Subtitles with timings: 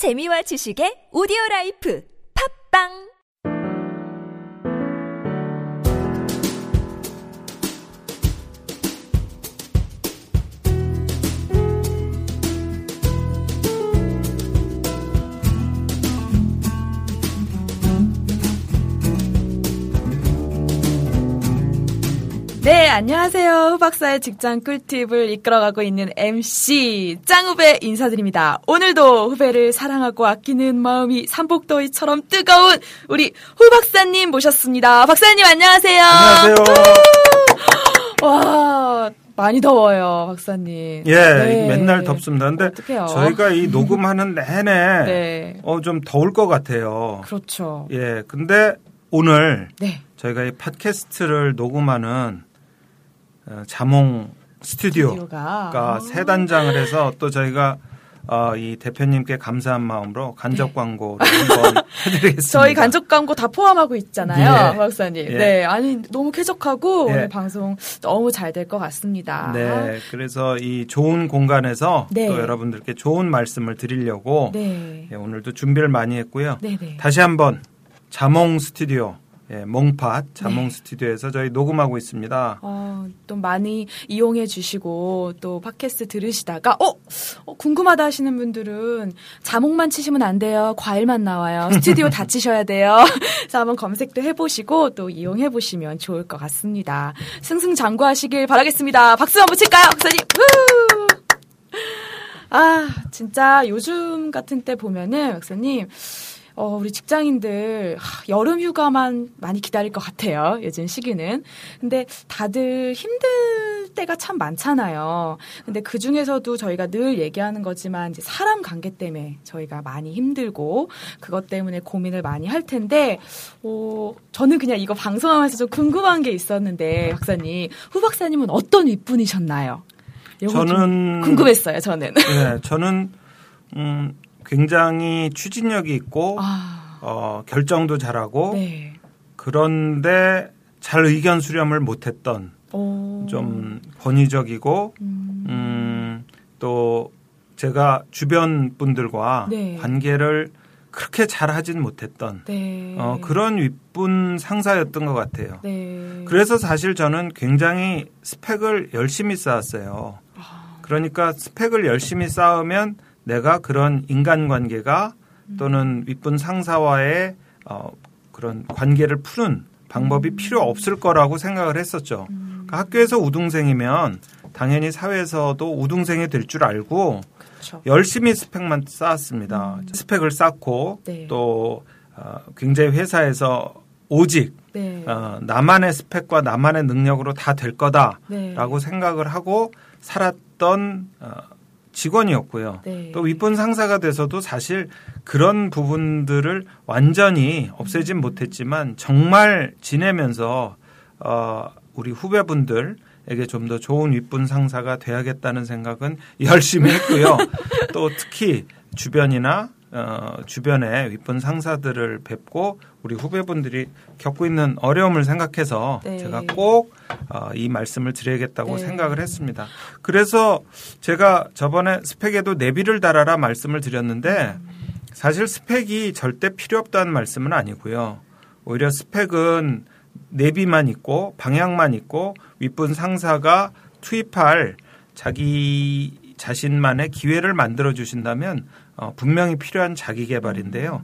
[0.00, 2.00] 재미와 지식의 오디오 라이프.
[2.32, 3.09] 팟빵
[22.92, 23.52] 안녕하세요.
[23.74, 28.58] 후박사의 직장 꿀팁을 이끌어가고 있는 MC 짱후배 인사드립니다.
[28.66, 35.06] 오늘도 후배를 사랑하고 아끼는 마음이 삼복더위처럼 뜨거운 우리 후박사님 모셨습니다.
[35.06, 36.02] 박사님 안녕하세요.
[36.02, 36.64] 안녕하세요.
[38.22, 41.04] 와, 많이 더워요, 박사님.
[41.06, 41.68] 예, 네.
[41.68, 42.46] 맨날 덥습니다.
[42.46, 43.06] 근데 어떡해요?
[43.06, 45.60] 저희가 이 녹음하는 내내 네.
[45.62, 47.20] 어, 좀 더울 것 같아요.
[47.24, 47.86] 그렇죠.
[47.92, 48.74] 예, 근데
[49.12, 50.00] 오늘 네.
[50.16, 52.49] 저희가 이 팟캐스트를 녹음하는 어,
[53.66, 54.30] 자몽
[54.62, 56.00] 스튜디오가 스튜디오가.
[56.00, 57.78] 새 단장을 해서 또 저희가
[58.26, 60.72] 어, 이 대표님께 감사한 마음으로 간접 네.
[60.74, 62.42] 광고를 한번 해드리겠습니다.
[62.48, 64.76] 저희 간접 광고 다 포함하고 있잖아요, 예.
[64.76, 65.26] 박사님.
[65.26, 65.36] 예.
[65.36, 67.12] 네, 아니 너무 쾌적하고 예.
[67.12, 69.50] 오늘 방송 너무 잘 될 것 같습니다.
[69.52, 72.28] 네, 그래서 이 좋은 공간에서 네.
[72.28, 76.58] 또 여러분들께 좋은 말씀을 드리려고 네, 예, 오늘도 준비를 많이 했고요.
[76.60, 76.96] 네, 네.
[77.00, 77.62] 다시 한번
[78.10, 79.16] 자몽 스튜디오,
[79.52, 80.70] 예, 몽팟 자몽 네.
[80.70, 82.60] 스튜디오에서 저희 녹음하고 있습니다.
[82.62, 86.94] 어, 또 많이 이용해 주시고 또 팟캐스트 들으시다가 어,
[87.46, 90.74] 어, 궁금하다 하시는 분들은 자몽만 치시면 안 돼요.
[90.76, 91.68] 과일만 나와요.
[91.72, 92.98] 스튜디오 다 치셔야 돼요.
[93.42, 97.12] 그래서 한번 검색도 해보시고 또 이용해 보시면 좋을 것 같습니다.
[97.42, 99.16] 승승장구하시길 바라겠습니다.
[99.16, 100.18] 박수 한번 칠까요, 박사님?
[100.36, 101.06] 후!
[102.50, 105.88] 아, 진짜 요즘 같은 때 보면은 박사님
[106.60, 110.60] 어, 우리 직장인들 하, 여름 휴가만 많이 기다릴 것 같아요.
[110.62, 111.42] 요즘 시기는.
[111.80, 115.38] 근데 다들 힘들 때가 참 많잖아요.
[115.64, 121.46] 근데 그 중에서도 저희가 늘 얘기하는 거지만 이제 사람 관계 때문에 저희가 많이 힘들고 그것
[121.46, 123.18] 때문에 고민을 많이 할 텐데
[123.62, 129.82] 어, 저는 그냥 이거 방송하면서 좀 궁금한 게 있었는데 박사님, 후 박사님은 어떤 윗분이셨나요?
[130.40, 131.80] 좀 저는 궁금했어요.
[131.80, 132.12] 저는.
[132.18, 133.12] 예, 저는
[133.76, 134.14] 음,
[134.50, 138.94] 굉장히 추진력이 있고 아, 어, 결정도 잘하고 네.
[139.36, 143.26] 그런데 잘 의견 수렴을 못했던 오.
[143.28, 145.44] 좀 권위적이고 음.
[145.48, 146.24] 음,
[146.58, 147.12] 또
[147.54, 149.76] 제가 주변 분들과 네.
[149.76, 150.48] 관계를
[150.90, 152.96] 그렇게 잘 하진 못했던 네.
[152.98, 155.60] 어, 그런 윗분 상사였던 것 같아요.
[155.62, 156.24] 네.
[156.26, 160.18] 그래서 사실 저는 굉장히 스펙을 열심히 쌓았어요.
[160.36, 160.78] 아.
[160.82, 162.96] 그러니까 스펙을 열심히 쌓으면
[163.30, 165.14] 내가 그런 인간관계가
[165.50, 165.56] 음.
[165.56, 167.90] 또는 윗분 상사와의 어,
[168.32, 172.26] 그런 관계를 푸는 방법이 필요 없을 거라고 생각을 했었죠.
[172.30, 172.64] 음.
[172.66, 174.20] 그러니까 학교에서 우등생이면
[174.52, 177.20] 당연히 사회에서도 우등생이 될 줄 알고
[177.54, 177.82] 그렇죠.
[177.86, 179.80] 열심히 스펙만 쌓았습니다.
[179.92, 181.26] 스펙을 쌓고 네.
[181.28, 181.84] 또
[182.16, 183.74] 어, 굉장히 회사에서
[184.08, 185.04] 오직 네.
[185.06, 188.80] 어, 나만의 스펙과 나만의 능력으로 다 될 거다라고 네.
[188.80, 191.30] 생각을 하고 살았던 어,
[192.00, 192.80] 직원이었고요.
[192.84, 193.12] 네.
[193.12, 194.88] 또 윗분 상사가 돼서도 사실
[195.24, 200.76] 그런 부분들을 완전히 없애진 못했지만 정말 지내면서
[201.18, 202.96] 어, 우리 후배분들
[203.28, 207.36] 에게 좀 더 좋은 윗분 상사가 돼야겠다는 생각은 열심히 했고요.
[207.92, 208.64] 또 특히
[208.96, 213.86] 주변이나 어, 주변에 윗분 상사들을 뵙고 우리 후배분들이
[214.18, 216.18] 겪고 있는 어려움을 생각해서 네.
[216.18, 216.94] 제가 꼭
[217.28, 218.86] 어, 이 말씀을 드려야겠다고 네.
[218.86, 219.66] 생각을 했습니다.
[220.02, 220.60] 그래서
[221.00, 224.56] 제가 저번에 스펙에도 내비를 달아라 말씀을 드렸는데
[225.12, 228.20] 사실 스펙이 절대 필요 없다는 말씀은 아니고요.
[228.64, 229.86] 오히려 스펙은
[230.28, 234.76] 내비만 있고 방향만 있고 윗분 상사가 투입할
[235.14, 238.66] 자기 자신만의 기회를 만들어 주신다면
[239.00, 241.02] 어, 분명히 필요한 자기 개발인데요.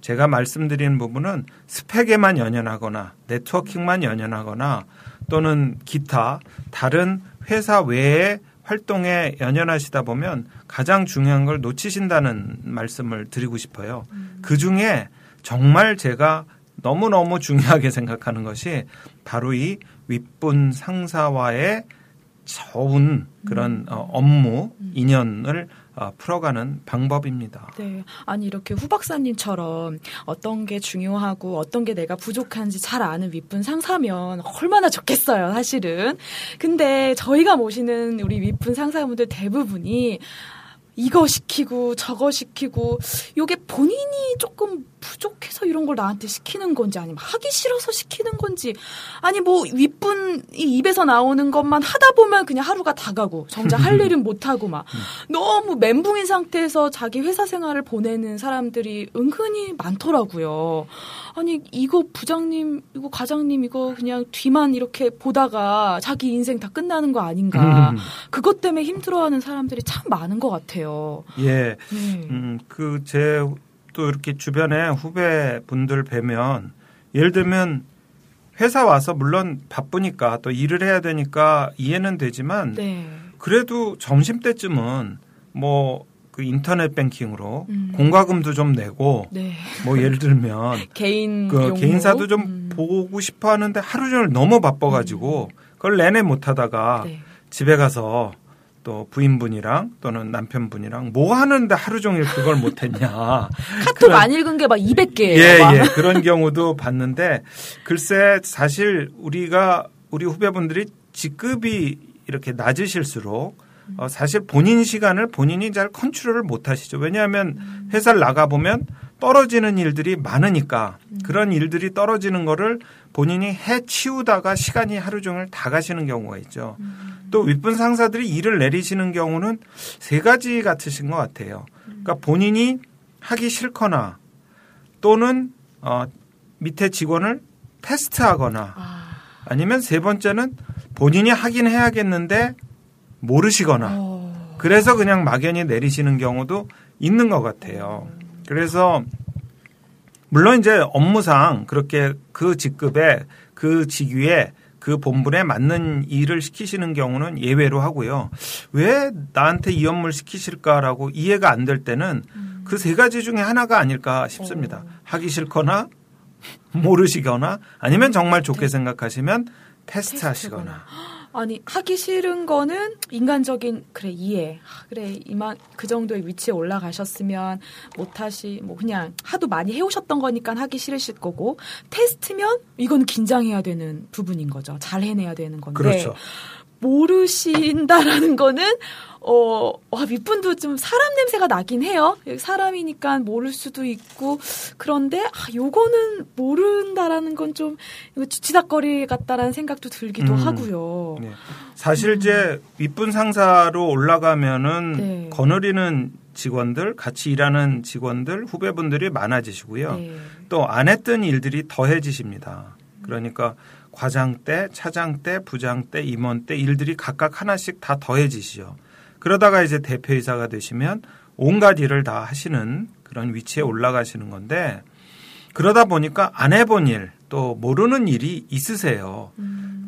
[0.00, 4.84] 제가 말씀드리는 부분은 스펙에만 연연하거나 네트워킹만 연연하거나
[5.28, 7.20] 또는 기타 다른
[7.50, 14.04] 회사 외의 활동에 연연하시다 보면 가장 중요한 걸 놓치신다는 말씀을 드리고 싶어요.
[14.40, 15.08] 그 중에
[15.42, 16.46] 정말 제가
[16.76, 18.84] 너무너무 중요하게 생각하는 것이
[19.24, 19.78] 바로 이
[20.08, 21.82] 윗분 상사와의
[22.46, 27.70] 좋은 그런 어, 업무 인연을 어, 풀어가는 방법입니다.
[27.78, 28.04] 네.
[28.26, 34.42] 아니, 이렇게 후 박사님처럼 어떤 게 중요하고 어떤 게 내가 부족한지 잘 아는 윗분 상사면
[34.42, 36.18] 얼마나 좋겠어요, 사실은.
[36.58, 40.18] 근데 저희가 모시는 우리 윗분 상사분들 대부분이
[40.96, 42.98] 이거 시키고 저거 시키고
[43.36, 48.74] 요게 본인이 조금 부족해서 이런 걸 나한테 시키는 건지 아니면 하기 싫어서 시키는 건지
[49.20, 54.22] 아니 뭐 윗분이 입에서 나오는 것만 하다 보면 그냥 하루가 다 가고 정작 할 일은
[54.22, 54.84] 못 하고 막
[55.28, 60.86] 너무 멘붕인 상태에서 자기 회사 생활을 보내는 사람들이 은근히 많더라고요.
[61.34, 67.20] 아니 이거 부장님 이거 과장님 이거 그냥 뒤만 이렇게 보다가 자기 인생 다 끝나는 거
[67.20, 67.94] 아닌가
[68.30, 71.24] 그것 때문에 힘들어하는 사람들이 참 많은 것 같아요.
[71.38, 71.76] 예.
[71.90, 72.26] 네.
[72.30, 73.40] 음, 그, 제,
[73.96, 76.72] 또 이렇게 주변에 후배 분들 뵈면,
[77.14, 77.84] 예를 들면,
[78.60, 83.06] 회사 와서 물론 바쁘니까 또 일을 해야 되니까 이해는 되지만, 네.
[83.38, 85.16] 그래도 점심 때쯤은
[85.52, 87.92] 뭐, 그 인터넷 뱅킹으로 음.
[87.94, 89.52] 공과금도 좀 내고, 네.
[89.86, 91.72] 뭐 예를 들면, 개인 그?
[91.72, 92.68] 개인사도 좀 음.
[92.70, 97.20] 보고 싶어 하는데 하루 종일 너무 바빠가지고, 그걸 내내 못 하다가 네.
[97.48, 98.32] 집에 가서
[98.86, 103.08] 또 부인분이랑 또는 남편분이랑 뭐 하는데 하루 종일 그걸 못했냐.
[103.84, 105.38] 카톡 그런- 안 읽은 게 막 200개예요.
[105.38, 105.82] 예, 예.
[105.96, 107.42] 그런 경우도 봤는데
[107.82, 111.98] 글쎄 사실 우리가 우리 후배분들이 직급이
[112.28, 113.58] 이렇게 낮으실수록
[113.96, 116.98] 어, 사실 본인 시간을 본인이 잘 컨트롤을 못 하시죠.
[116.98, 117.58] 왜냐하면
[117.92, 118.86] 회사를 나가 보면
[119.18, 122.78] 떨어지는 일들이 많으니까 그런 일들이 떨어지는 거를
[123.16, 126.76] 본인이 해 치우다가 시간이 하루 종일 다 가시는 경우가 있죠.
[127.30, 131.64] 또 윗분 상사들이 일을 내리시는 경우는 세 가지 같으신 것 같아요.
[131.86, 132.76] 그러니까 본인이
[133.20, 134.18] 하기 싫거나
[135.00, 136.04] 또는 어,
[136.58, 137.40] 밑에 직원을
[137.80, 139.16] 테스트하거나 아,
[139.46, 140.54] 아니면 세 번째는
[140.94, 142.54] 본인이 하긴 해야겠는데
[143.20, 146.68] 모르시거나 어, 그래서 그냥 막연히 내리시는 경우도
[146.98, 148.10] 있는 것 같아요.
[148.46, 149.02] 그래서
[150.28, 153.24] 물론 이제 업무상 그렇게 그 직급에
[153.54, 158.30] 그 직위에 그 본분에 맞는 일을 시키시는 경우는 예외로 하고요.
[158.72, 162.22] 왜 나한테 이 업무를 시키실까라고 이해가 안 될 때는
[162.64, 164.84] 그세 가지 중에 하나가 아닐까 싶습니다.
[165.04, 165.88] 하기 싫거나
[166.72, 169.46] 모르시거나 아니면 정말 좋게 생각하시면
[169.86, 170.84] 테스트 하시거나.
[171.36, 174.58] 아니 하기 싫은 거는 인간적인 그래 이해.
[174.64, 177.60] 아, 그래 이만 그 정도의 위치에 올라가셨으면
[177.96, 181.58] 못하시 뭐 그냥 하도 많이 해오셨던 거니까 하기 싫으실 거고
[181.90, 184.78] 테스트면 이건 긴장해야 되는 부분인 거죠.
[184.80, 185.76] 잘 해내야 되는 건데.
[185.76, 186.14] 그렇죠.
[186.80, 188.64] 모르신다라는 거는
[189.28, 192.16] 어, 와, 윗분도 좀 사람 냄새가 나긴 해요.
[192.38, 194.38] 사람이니까 모를 수도 있고.
[194.76, 197.76] 그런데, 아, 요거는 모른다라는 건 좀,
[198.28, 200.38] 지닥거리 같다라는 생각도 들기도 음.
[200.38, 201.18] 하고요.
[201.20, 201.32] 네.
[201.74, 205.30] 사실 이제 윗분 상사로 올라가면은 네.
[205.30, 209.96] 거느리는 직원들, 같이 일하는 직원들, 후배분들이 많아지시고요.
[209.96, 210.16] 네.
[210.48, 212.76] 또안 했던 일들이 더해지십니다.
[213.02, 213.56] 그러니까
[213.96, 218.76] 과장 때, 차장 때, 부장 때, 임원 때 일들이 각각 하나씩 다 더해지시죠.
[219.18, 221.00] 그러다가 이제 대표이사가 되시면
[221.36, 224.82] 온갖 일을 다 하시는 그런 위치에 올라가시는 건데
[225.54, 229.32] 그러다 보니까 안 해본 일, 또 모르는 일이 있으세요.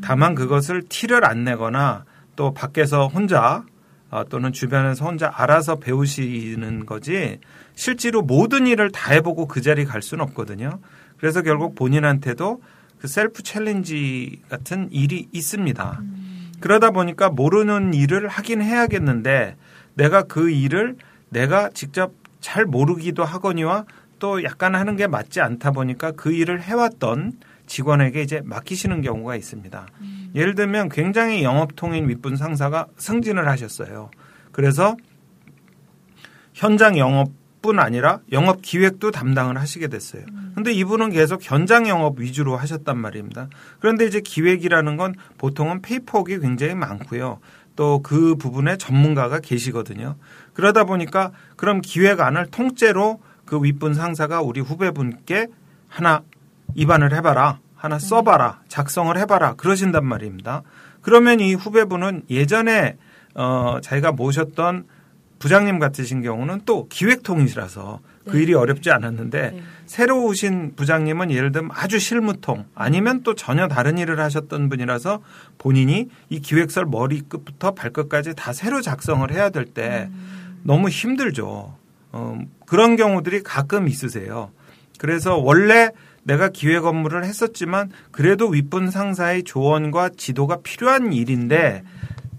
[0.00, 2.04] 다만 그것을 티를 안 내거나
[2.34, 3.64] 또 밖에서 혼자
[4.10, 7.40] 어, 또는 주변에서 혼자 알아서 배우시는 거지
[7.74, 10.78] 실제로 모든 일을 다 해보고 그 자리 갈 수는 없거든요.
[11.18, 12.62] 그래서 결국 본인한테도
[12.98, 16.02] 그 self challenge 같은 일이 있습니다.
[16.60, 19.56] 그러다 보니까 모르는 일을 하긴 해야겠는데
[19.94, 20.96] 내가 그 일을
[21.28, 23.84] 내가 직접 잘 모르기도 하거니와
[24.18, 27.34] 또 약간 하는 게 맞지 않다 보니까 그 일을 해왔던
[27.66, 29.86] 직원에게 이제 맡기시는 경우가 있습니다.
[30.34, 34.10] 예를 들면 굉장히 영업통인 윗분 상사가 승진을 하셨어요.
[34.52, 34.96] 그래서
[36.54, 37.30] 현장 영업
[37.60, 40.22] 뿐 아니라 영업 기획도 담당을 하시게 됐어요.
[40.54, 43.48] 근데 이분은 계속 현장 영업 위주로 하셨단 말입니다.
[43.80, 47.40] 그런데 이제 기획이라는 건 보통은 페이퍼웍이 굉장히 많고요.
[47.76, 50.16] 또 그 부분에 전문가가 계시거든요.
[50.52, 55.46] 그러다 보니까 그럼 기획안을 통째로 그 윗분 상사가 우리 후배분께
[55.88, 56.22] 하나
[56.74, 57.60] 입안을 해봐라.
[57.76, 58.62] 하나 써봐라.
[58.68, 59.54] 작성을 해봐라.
[59.54, 60.62] 그러신단 말입니다.
[61.00, 62.96] 그러면 이 후배분은 예전에
[63.34, 64.84] 어, 자기가 모셨던
[65.38, 68.42] 부장님 같으신 경우는 또 기획통이시라서 그 네.
[68.42, 69.62] 일이 어렵지 않았는데 네.
[69.86, 75.22] 새로 오신 부장님은 예를 들면 아주 실무통 아니면 또 전혀 다른 일을 하셨던 분이라서
[75.56, 80.10] 본인이 이 기획서를 머리끝부터 발끝까지 다 새로 작성을 해야 될 때
[80.62, 81.74] 너무 힘들죠.
[82.12, 84.50] 어, 그런 경우들이 가끔 있으세요.
[84.98, 85.90] 그래서 원래
[86.24, 91.84] 내가 기획 업무를 했었지만 그래도 윗분 상사의 조언과 지도가 필요한 일인데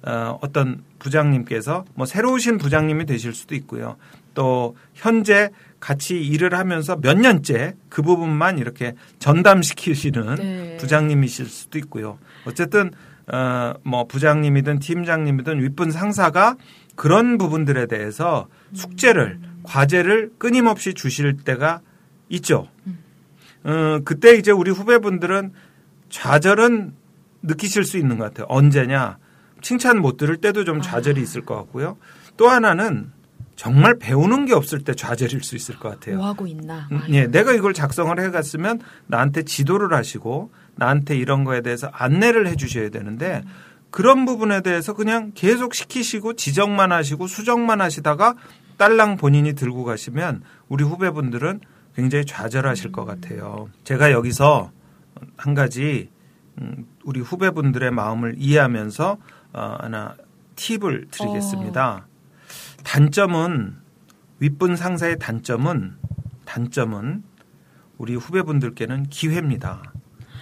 [0.04, 3.96] 어, 어떤 부장님께서 뭐 새로 오신 부장님이 되실 수도 있고요.
[4.34, 10.78] 또 현재 같이 일을 하면서 몇 년째 그 부분만 이렇게 전담시키시는 네.
[10.78, 12.20] 부장님이실 수도 있고요.
[12.46, 12.92] 어쨌든
[13.32, 16.56] 어, 뭐 부장님이든 팀장님이든 윗분 상사가
[16.96, 21.82] 그런 부분들에 대해서 숙제를 과제를 끊임없이 주실 때가
[22.30, 22.68] 있죠.
[23.64, 25.54] 어, 그때 이제 우리 후배분들은
[26.10, 26.94] 좌절은
[27.44, 28.48] 느끼실 수 있는 것 같아요.
[28.50, 29.18] 언제냐?
[29.62, 31.98] 칭찬 못 들을 때도 좀 좌절이 있을 것 같고요.
[32.38, 33.12] 또 하나는
[33.56, 36.16] 정말 배우는 게 없을 때 좌절일 수 있을 것 같아요.
[36.16, 36.88] 뭐 하고 있나?
[36.94, 42.90] 음, 예, 내가 이걸 작성을 해갔으면 나한테 지도를 하시고 나한테 이런 거에 대해서 안내를 해주셔야
[42.90, 43.44] 되는데
[43.92, 48.36] 그런 부분에 대해서 그냥 계속 시키시고 지적만 하시고 수정만 하시다가
[48.78, 51.60] 딸랑 본인이 들고 가시면 우리 후배분들은
[51.96, 53.68] 굉장히 좌절하실 것 같아요.
[53.84, 54.72] 제가 여기서
[55.36, 56.10] 한 가지
[56.62, 59.18] 음, 우리 후배분들의 마음을 이해하면서 어,
[59.54, 60.16] 하나
[60.56, 62.08] 팁을 드리겠습니다.
[62.84, 63.78] 단점은
[64.40, 65.98] 윗분 상사의 단점은
[66.46, 67.24] 단점은
[67.98, 69.84] 우리 후배분들께는 기회입니다.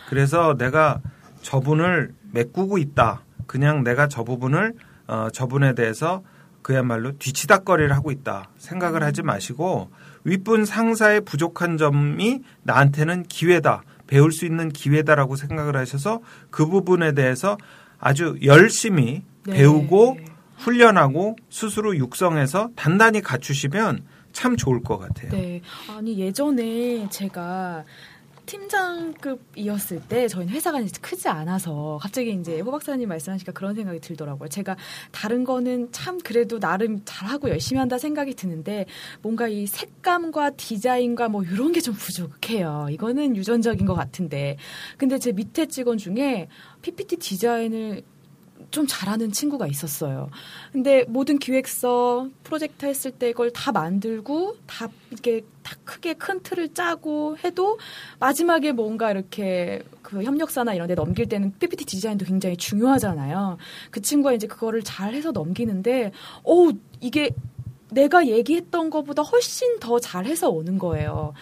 [0.09, 1.01] 그래서 내가
[1.41, 3.23] 저분을 메꾸고 있다.
[3.47, 4.73] 그냥 내가 저 부분을
[5.07, 6.23] 어, 저분에 대해서
[6.61, 9.89] 그야말로 뒤치다거리를 하고 있다 생각을 하지 마시고
[10.25, 17.57] 윗분 상사의 부족한 점이 나한테는 기회다 배울 수 있는 기회다라고 생각을 하셔서 그 부분에 대해서
[17.99, 19.53] 아주 열심히 네.
[19.53, 20.17] 배우고
[20.57, 25.31] 훈련하고 스스로 육성해서 단단히 갖추시면 참 좋을 것 같아요.
[25.31, 25.61] 네.
[25.89, 27.83] 아니 예전에 제가
[28.47, 34.49] 팀장급이었을 때 저희는 회사가 이제 크지 않아서 갑자기 이제 호 박사님 말씀하시니까 그런 생각이 들더라고요.
[34.49, 34.75] 제가
[35.11, 38.85] 다른 거는 참 그래도 나름 잘하고 열심히 한다 생각이 드는데
[39.21, 42.87] 뭔가 이 색감과 디자인과 뭐 이런 게 좀 부족해요.
[42.89, 44.57] 이거는 유전적인 것 같은데.
[44.97, 46.47] 근데 제 밑에 직원 중에
[46.81, 48.03] PPT 디자인을
[48.71, 50.29] 좀 잘하는 친구가 있었어요.
[50.71, 56.73] 근데 모든 기획서, 프로젝트 했을 때 이걸 다 만들고 다 이렇게 다 크게 큰 틀을
[56.73, 57.77] 짜고 해도
[58.19, 63.57] 마지막에 뭔가 이렇게 그 협력사나 이런 데 넘길 때는 PPT 디자인도 굉장히 중요하잖아요.
[63.91, 66.11] 그 친구가 이제 그거를 잘 해서 넘기는데
[66.43, 66.69] 어
[66.99, 67.31] 이게
[67.91, 71.33] 내가 얘기했던 것보다 훨씬 더 잘해서 오는 거예요.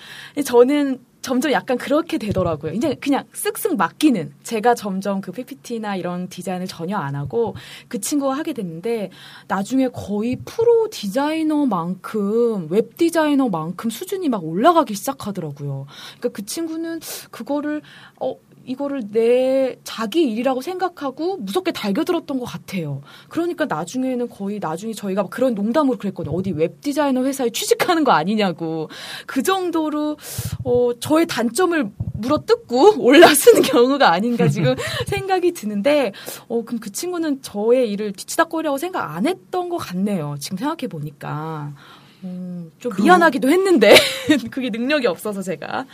[0.46, 2.74] 저는 점점 약간 그렇게 되더라고요.
[2.74, 7.56] 이제 그냥 쓱쓱 맡기는 제가 점점 그 PPT나 이런 디자인을 전혀 안 하고
[7.88, 9.10] 그 친구가 하게 됐는데
[9.48, 15.88] 나중에 거의 프로 디자이너만큼 웹 디자이너만큼 수준이 막 올라가기 시작하더라고요.
[16.20, 17.00] 그러니까 그 친구는
[17.32, 17.82] 그거를
[18.22, 23.02] 어 이거를 내 자기 일이라고 생각하고 무섭게 달겨들었던 것 같아요.
[23.30, 26.36] 그러니까 나중에는 거의 나중에 저희가 막 그런 농담으로 그랬거든요.
[26.36, 28.90] 어디 웹 디자이너 회사에 취직하는 거 아니냐고.
[29.26, 30.18] 그 정도로
[30.64, 34.76] 어 저의 단점을 물어뜯고 올라서는 경우가 아닌가 지금
[35.08, 36.12] 생각이 드는데
[36.48, 40.36] 어 그럼 그 친구는 저의 일을 뒤치다거리라고 생각 안 했던 것 같네요.
[40.40, 41.74] 지금 생각해 보니까.
[42.26, 43.94] 음, 좀 그- 미안하기도 했는데
[44.52, 45.86] 그게 능력이 없어서 제가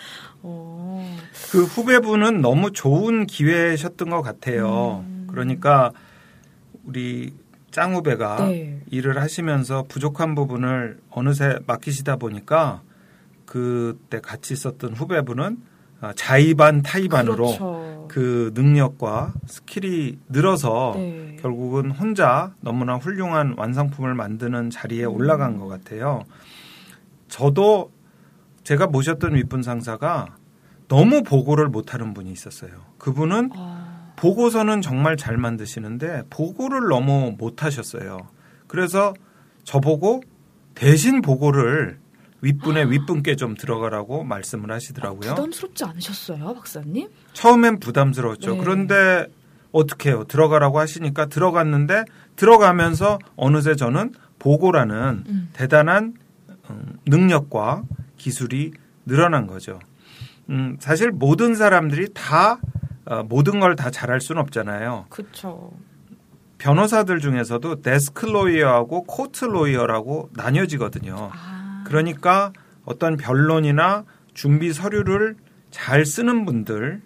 [0.41, 1.17] 어.
[1.51, 5.03] 그 후배분은 너무 좋은 기회셨던 것 같아요.
[5.05, 5.27] 음.
[5.29, 5.91] 그러니까
[6.85, 7.33] 우리
[7.71, 8.81] 짱 후배가 네.
[8.89, 12.81] 일을 하시면서 부족한 부분을 어느새 맡기시다 보니까
[13.45, 15.70] 그때 같이 있었던 후배분은 아,
[16.15, 18.07] 자의반 타의반으로 그렇죠.
[18.09, 21.37] 그 능력과 스킬이 늘어서 네.
[21.41, 25.15] 결국은 혼자 너무나 훌륭한 완성품을 만드는 자리에 음.
[25.15, 26.23] 올라간 것 같아요.
[27.27, 27.91] 저도
[28.63, 30.35] 제가 모셨던 윗분 상사가
[30.87, 32.71] 너무 보고를 못하는 분이 있었어요.
[32.97, 38.17] 그분은 아, 보고서는 정말 잘 만드시는데 보고를 너무 못하셨어요.
[38.67, 39.13] 그래서
[39.63, 40.21] 저보고
[40.75, 41.99] 대신 보고를
[42.41, 45.35] 윗분의 윗분께 좀 들어가라고 말씀을 하시더라고요.
[45.35, 47.09] 부담스럽지 않으셨어요, 박사님?
[47.33, 48.53] 처음엔 부담스러웠죠.
[48.55, 48.57] 네.
[48.59, 49.27] 그런데
[49.71, 50.25] 어떻게 해요?
[50.27, 52.03] 들어가라고 하시니까 들어갔는데
[52.35, 55.49] 들어가면서 어느새 저는 보고라는 음.
[55.53, 56.15] 대단한
[56.69, 57.83] 음, 능력과
[58.17, 58.73] 기술이
[59.05, 59.79] 늘어난 거죠.
[60.49, 62.59] 음, 사실 모든 사람들이 다
[63.05, 65.05] 어, 모든 걸 다 잘할 수는 없잖아요.
[65.09, 65.71] 그렇죠.
[66.57, 71.31] 변호사들 중에서도 desk lawyer하고 court lawyer라고 나뉘어지거든요.
[71.33, 72.53] 아, 그러니까
[72.85, 75.35] 어떤 변론이나 준비 서류를
[75.71, 77.01] 잘 쓰는 분들은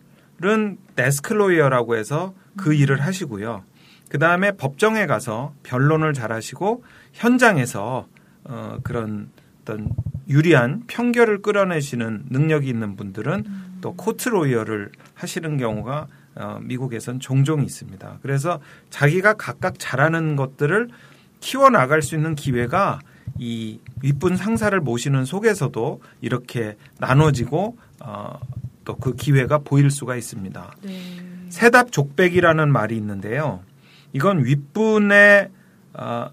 [0.95, 3.63] desk lawyer라고 해서 그 일을 하시고요.
[4.09, 8.07] 그 다음에 법정에 가서 변론을 잘 하시고 현장에서
[8.43, 9.29] 어, 그런
[9.61, 9.89] 어떤
[10.29, 13.43] 유리한 판결을 끌어내시는 능력이 있는 분들은
[13.81, 18.19] 또 court lawyer를 하시는 경우가 어, 미국에선 종종 있습니다.
[18.21, 20.89] 그래서 자기가 각각 잘하는 것들을
[21.39, 22.99] 키워 나갈 수 있는 기회가
[23.37, 28.39] 이 윗분 상사를 모시는 속에서도 이렇게 나눠지고 어,
[28.85, 30.75] 또 그 기회가 보일 수가 있습니다.
[30.83, 30.99] 네.
[31.49, 33.61] 세답 족백이라는 말이 있는데요.
[34.13, 35.49] 이건 윗분의
[35.93, 36.29] 어,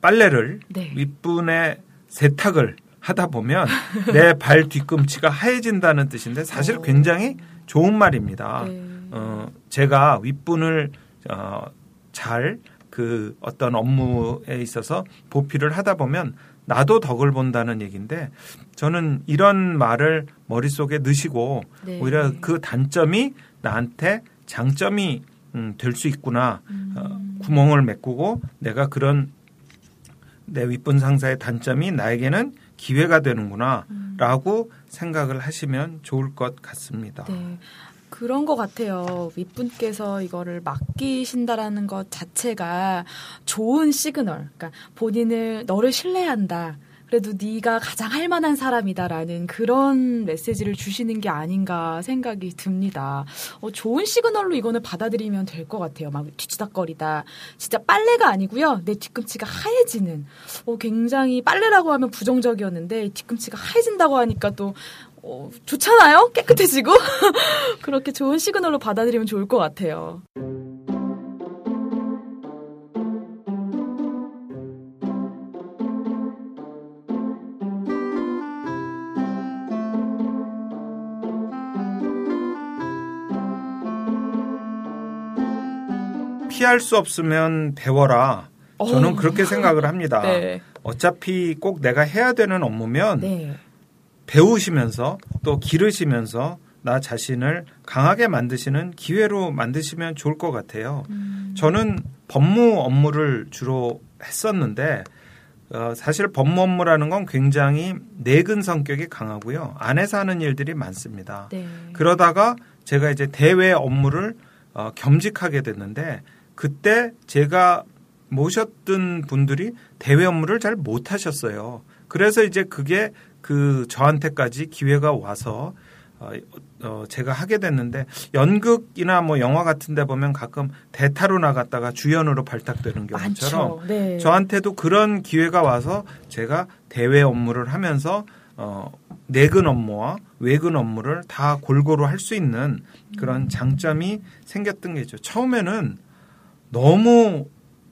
[0.00, 0.92] 빨래를 네.
[0.96, 3.66] 윗분의 세탁을 하다 보면
[4.12, 6.80] 내 발 뒤꿈치가 하얘진다는 뜻인데 사실 어.
[6.80, 7.36] 굉장히
[7.66, 8.64] 좋은 말입니다.
[8.66, 8.82] 네.
[9.10, 10.90] 어, 제가 윗분을
[11.30, 11.64] 어,
[12.12, 12.58] 잘
[12.94, 16.34] 그 어떤 업무에 있어서 보필을 하다 보면
[16.64, 18.30] 나도 덕을 본다는 얘기인데
[18.76, 21.98] 저는 이런 말을 머릿속에 넣으시고 네.
[22.00, 25.22] 오히려 그 단점이 나한테 장점이
[25.56, 26.60] 음, 될 수 있구나.
[26.94, 29.32] 어, 구멍을 메꾸고 내가 그런
[30.46, 33.86] 내 윗분 상사의 단점이 나에게는 기회가 되는구나.
[34.18, 37.24] 라고 생각을 하시면 좋을 것 같습니다.
[37.24, 37.58] 네.
[38.14, 39.32] 그런 것 같아요.
[39.34, 43.04] 윗분께서 이거를 맡기신다라는 것 자체가
[43.44, 44.50] 좋은 시그널.
[44.56, 46.78] 그러니까 본인을 너를 신뢰한다.
[47.08, 53.24] 그래도 네가 가장 할 만한 사람이다라는 그런 메시지를 주시는 게 아닌가 생각이 듭니다.
[53.60, 56.10] 어, 좋은 시그널로 이거는 받아들이면 될 것 같아요.
[56.10, 57.24] 막 뒤치다거리다.
[57.58, 58.82] 진짜 빨래가 아니고요.
[58.84, 60.24] 내 뒤꿈치가 하얘지는.
[60.66, 64.74] 어, 굉장히 빨래라고 하면 부정적이었는데 뒤꿈치가 하얘진다고 하니까 또
[65.26, 66.32] 어, 좋잖아요?
[66.34, 66.92] 깨끗해지고?
[67.80, 70.22] 그렇게 좋은 시그널로 받아들이면 좋을 것 같아요.
[86.50, 88.50] 피할 수 없으면 배워라.
[88.78, 89.16] 저는 어.
[89.16, 90.20] 그렇게 생각을 합니다.
[90.22, 90.60] 네.
[90.82, 93.54] 어차피 꼭 내가 해야 되는 업무면 네.
[94.26, 101.04] 배우시면서 또 기르시면서 나 자신을 강하게 만드시는 기회로 만드시면 좋을 것 같아요.
[101.08, 101.54] 음.
[101.56, 105.04] 저는 법무 업무를 주로 했었는데
[105.70, 109.76] 어, 사실 법무 업무라는 건 굉장히 내근 성격이 강하고요.
[109.78, 111.48] 안에서 하는 일들이 많습니다.
[111.50, 111.66] 네.
[111.94, 112.54] 그러다가
[112.84, 114.34] 제가 이제 대외 업무를
[114.74, 116.20] 어, 겸직하게 됐는데
[116.54, 117.84] 그때 제가
[118.28, 121.82] 모셨던 분들이 대외 업무를 잘 못하셨어요.
[122.08, 123.10] 그래서 이제 그게
[123.44, 125.74] 그 저한테까지 기회가 와서
[126.18, 126.30] 어,
[126.82, 133.86] 어, 제가 하게 됐는데 연극이나 뭐 영화 같은데 보면 가끔 대타로 나갔다가 주연으로 발탁되는 경우처럼.
[133.86, 134.16] 네.
[134.18, 138.24] 저한테도 그런 기회가 와서 제가 대외 업무를 하면서
[138.56, 138.90] 어,
[139.26, 142.78] 내근 업무와 외근 업무를 다 골고루 할 수 있는
[143.18, 145.18] 그런 장점이 생겼던 게죠.
[145.18, 145.98] 처음에는
[146.70, 147.46] 너무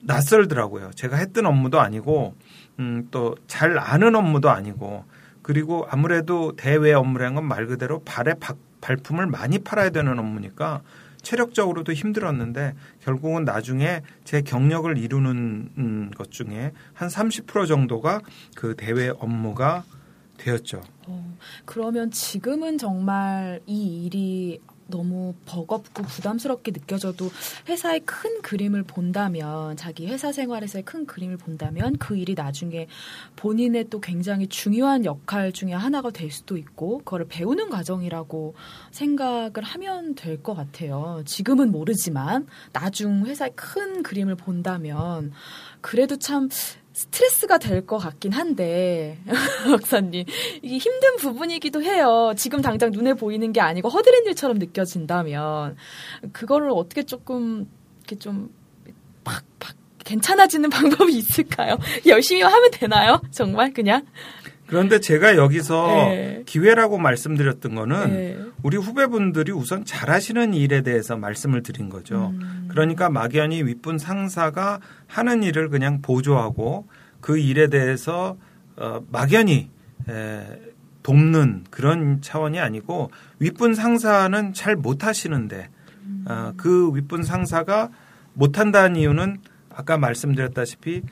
[0.04, 0.92] 낯설더라고요.
[0.94, 2.36] 제가 했던 업무도 아니고
[2.78, 5.04] 음, 또 잘 아는 업무도 아니고
[5.42, 10.82] 그리고 아무래도 대외 업무라는 건 말 그대로 박- 발품을 많이 팔아야 되는 업무니까
[11.22, 18.20] 체력적으로도 힘들었는데 결국은 나중에 제 경력을 이루는 음, 것 중에 한 30% 정도가
[18.56, 19.84] 그 대외 업무가
[20.38, 20.82] 되었죠.
[21.06, 24.60] 어, 그러면 지금은 정말 이 일이
[24.92, 27.30] 너무 버겁고 부담스럽게 느껴져도
[27.68, 32.86] 회사의 큰 그림을 본다면 자기 회사 생활에서의 큰 그림을 본다면 그 일이 나중에
[33.36, 38.54] 본인의 또 굉장히 중요한 역할 중에 하나가 될 수도 있고 그거를 배우는 과정이라고
[38.90, 41.22] 생각을 하면 될 것 같아요.
[41.24, 45.32] 지금은 모르지만 나중 회사의 큰 그림을 본다면
[45.80, 46.48] 그래도 참
[46.92, 49.18] 스트레스가 될 것 같긴 한데
[49.70, 50.24] 박사님
[50.62, 52.32] 이게 힘든 부분이기도 해요.
[52.36, 55.76] 지금 당장 눈에 보이는 게 아니고 허드렛 일처럼 느껴진다면
[56.32, 57.66] 그거를 어떻게 조금
[57.98, 61.78] 이렇게 좀팍팍 괜찮아지는 방법이 있을까요?
[62.06, 63.20] 열심히 하면 되나요?
[63.30, 64.04] 정말 그냥
[64.72, 66.42] 그런데 제가 여기서 네.
[66.46, 68.38] 기회라고 말씀드렸던 거는 네.
[68.62, 72.32] 우리 후배분들이 우선 잘하시는 일에 대해서 말씀을 드린 거죠.
[72.32, 72.68] 음.
[72.70, 76.88] 그러니까 막연히 윗분 상사가 하는 일을 그냥 보조하고
[77.20, 78.38] 그 일에 대해서
[78.76, 79.68] 어, 막연히
[80.08, 80.42] 에,
[81.02, 85.68] 돕는 그런 차원이 아니고 윗분 상사는 잘 못하시는데
[86.24, 87.90] 어, 그 윗분 상사가
[88.32, 89.36] 못한다는 이유는
[89.68, 91.02] 아까 말씀드렸다시피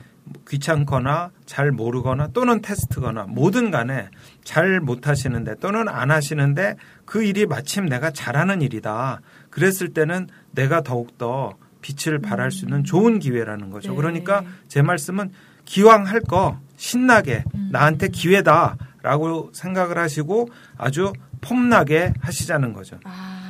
[0.47, 4.09] 귀찮거나 잘 모르거나 또는 테스트거나 뭐든 간에
[4.43, 9.21] 잘 못하시는데 또는 안 하시는데 그 일이 마침 내가 잘하는 일이다.
[9.49, 13.91] 그랬을 때는 내가 더욱더 빛을 발할 수 있는 좋은 기회라는 거죠.
[13.91, 13.95] 네.
[13.95, 15.31] 그러니까 제 말씀은
[15.65, 22.99] 기왕 할 거 신나게 나한테 기회다라고 생각을 하시고 아주 폼나게 하시자는 거죠.
[23.03, 23.40] 아,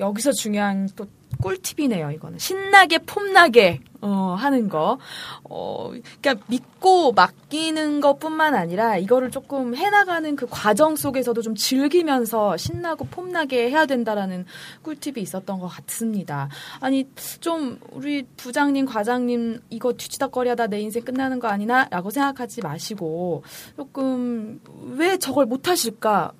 [0.00, 1.06] 여기서 중요한 또
[1.42, 2.38] 꿀팁이네요, 이거는.
[2.38, 4.98] 신나게, 폼나게, 어, 하는 거.
[5.44, 12.56] 어, 그러니까 믿고 맡기는 것 뿐만 아니라 이거를 조금 해나가는 그 과정 속에서도 좀 즐기면서
[12.56, 14.44] 신나고 폼나게 해야 된다라는
[14.82, 16.48] 꿀팁이 있었던 것 같습니다.
[16.80, 17.08] 아니,
[17.40, 21.86] 좀, 우리 부장님, 과장님, 이거 뒤치다거리 하다 내 인생 끝나는 거 아니나?
[21.90, 23.44] 라고 생각하지 마시고,
[23.76, 24.60] 조금,
[24.96, 26.32] 왜 저걸 못하실까?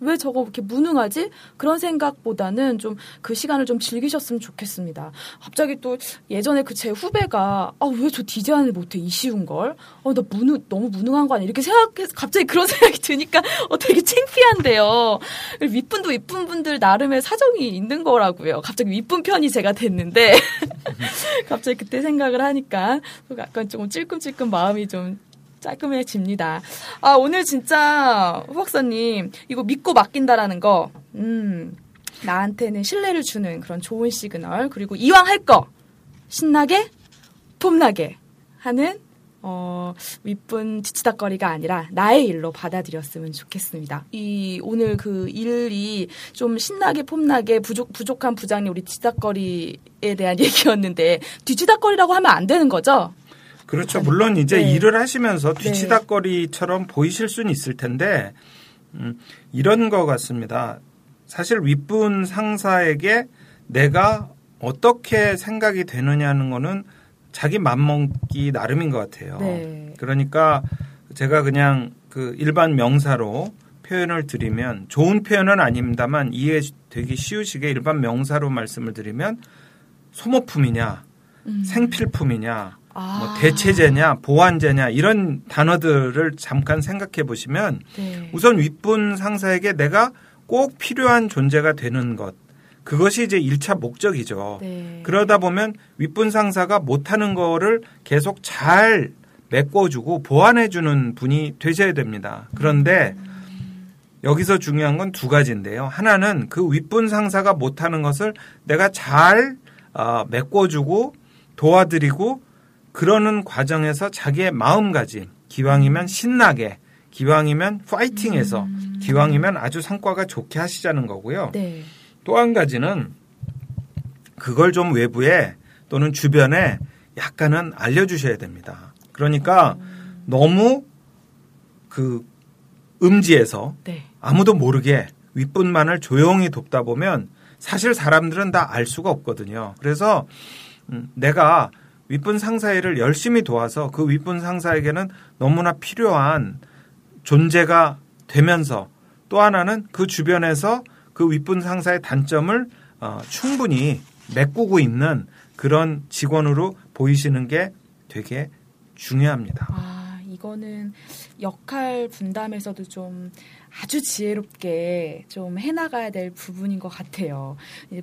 [0.00, 0.04] 어?
[0.04, 1.30] 왜 저거 이렇게 무능하지?
[1.56, 5.12] 그런 생각보다는 좀 그 시간을 좀 즐기셨으면 좋겠습니다.
[5.40, 5.96] 갑자기 또
[6.30, 9.76] 예전에 그 제 후배가 아 왜 저 디자인을 못해 이 쉬운 걸?
[10.02, 11.44] 어나 무능 너무 무능한 거 아니야?
[11.44, 15.18] 이렇게 생각해서 갑자기 그런 생각이 드니까 어 되게 창피한데요.
[15.60, 18.60] 윗분도 윗분 분들 나름의 사정이 있는 거라고요.
[18.62, 20.34] 갑자기 윗분 편이 제가 됐는데
[21.48, 23.00] 갑자기 그때 생각을 하니까
[23.36, 25.18] 약간 조금 찔끔찔끔 마음이 좀
[25.62, 26.60] 깔끔해집니다.
[27.00, 31.76] 아, 오늘 진짜 후 박사님, 이거 믿고 맡긴다라는 거, 음,
[32.24, 35.66] 나한테는 신뢰를 주는 그런 좋은 시그널, 그리고 이왕 할 거,
[36.28, 36.90] 신나게,
[37.58, 38.16] 폼나게
[38.58, 38.98] 하는,
[39.40, 39.94] 어,
[40.24, 44.04] 윗분 뒤치다거리가 아니라 나의 일로 받아들였으면 좋겠습니다.
[44.10, 52.14] 이, 오늘 그 일이 좀 신나게, 폼나게, 부족, 부족한 부장님 우리 뒤치다거리에 대한 얘기였는데, 뒤치다거리라고
[52.14, 53.12] 하면 안 되는 거죠?
[53.68, 54.00] 그렇죠.
[54.00, 54.72] 물론 이제 네.
[54.72, 58.32] 일을 하시면서 뒤치다거리처럼 보이실 수는 있을 텐데
[58.94, 59.18] 음,
[59.52, 60.80] 이런 것 같습니다.
[61.26, 63.26] 사실 윗분 상사에게
[63.66, 66.84] 내가 어떻게 생각이 되느냐는 거는
[67.30, 69.36] 자기 맘먹기 나름인 것 같아요.
[69.38, 69.92] 네.
[69.98, 70.62] 그러니까
[71.12, 73.52] 제가 그냥 그 일반 명사로
[73.82, 79.42] 표현을 드리면 좋은 표현은 아닙니다만 이해되기 쉬우시게 일반 명사로 말씀을 드리면
[80.12, 81.04] 소모품이냐
[81.64, 83.18] 생필품이냐 아.
[83.18, 88.30] 뭐 대체제냐 보완제냐 이런 단어들을 잠깐 생각해 보시면 네.
[88.32, 90.10] 우선 윗분 상사에게 내가
[90.46, 92.34] 꼭 필요한 존재가 되는 것
[92.84, 94.58] 그것이 이제 1차 목적이죠.
[94.62, 95.00] 네.
[95.04, 99.12] 그러다 보면 윗분 상사가 못하는 거를 계속 잘
[99.50, 102.48] 메꿔주고 보완해주는 분이 되셔야 됩니다.
[102.54, 103.14] 그런데
[104.24, 105.86] 여기서 중요한 건 두 가지인데요.
[105.86, 108.34] 하나는 그 윗분 상사가 못하는 것을
[108.64, 109.56] 내가 잘
[109.94, 111.14] 어, 메꿔주고
[111.56, 112.40] 도와드리고
[112.98, 116.78] 그러는 과정에서 자기의 마음가짐, 기왕이면 신나게,
[117.12, 118.66] 기왕이면 파이팅해서,
[119.00, 121.52] 기왕이면 아주 성과가 좋게 하시자는 거고요.
[121.52, 121.84] 네.
[122.24, 123.14] 또한 가지는
[124.34, 125.54] 그걸 좀 외부에
[125.88, 126.80] 또는 주변에
[127.16, 128.92] 약간은 알려주셔야 됩니다.
[129.12, 129.76] 그러니까
[130.26, 130.82] 너무
[131.88, 132.26] 그
[133.00, 134.02] 음지에서 네.
[134.20, 137.28] 아무도 모르게 윗분만을 조용히 돕다 보면
[137.60, 139.76] 사실 사람들은 다 알 수가 없거든요.
[139.78, 140.26] 그래서
[140.90, 141.70] 음, 내가
[142.08, 146.58] 윗분 상사 일을 열심히 도와서 그 윗분 상사에게는 너무나 필요한
[147.22, 148.88] 존재가 되면서
[149.28, 152.68] 또 하나는 그 주변에서 그 윗분 상사의 단점을
[153.00, 154.00] 어, 충분히
[154.34, 157.72] 메꾸고 있는 그런 직원으로 보이시는 게
[158.08, 158.50] 되게
[158.94, 159.66] 중요합니다.
[159.70, 160.92] 아, 이거는
[161.40, 163.30] 역할 분담에서도 좀
[163.82, 167.56] 아주 지혜롭게 좀 해나가야 될 부분인 것 같아요.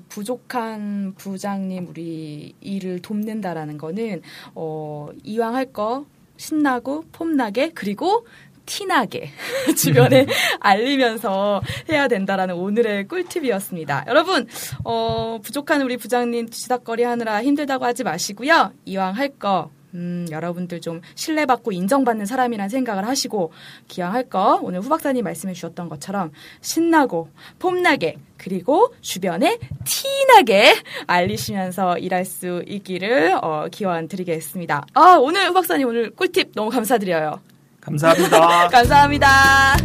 [0.10, 4.22] 부족한 부장님 우리 일을 돕는다라는 거는
[4.56, 6.06] 어, 이왕 할 거
[6.38, 8.26] 신나고 폼나게 그리고
[8.66, 9.30] 티나게
[9.78, 10.26] 주변에
[10.60, 14.06] 알리면서 해야 된다라는 오늘의 꿀팁이었습니다.
[14.08, 14.48] 여러분,
[14.84, 18.74] 어, 부족한 우리 부장님 지닥거리 하느라 힘들다고 하지 마시고요.
[18.86, 23.52] 이왕 할 거, 음, 여러분들 좀 신뢰받고 인정받는 사람이란 생각을 하시고,
[23.88, 26.32] 기왕 할 거, 오늘 후 박사님 말씀해 주셨던 것처럼
[26.62, 27.30] 신나고,
[27.60, 30.76] 폼나게, 그리고 주변에 티나게
[31.08, 34.86] 알리시면서 일할 수 있기를, 어, 기원 드리겠습니다.
[34.94, 37.40] 아, 오늘 후 박사님 오늘 꿀팁 너무 감사드려요.
[37.80, 38.68] 감사합니다.
[38.70, 39.78] 감사합니다.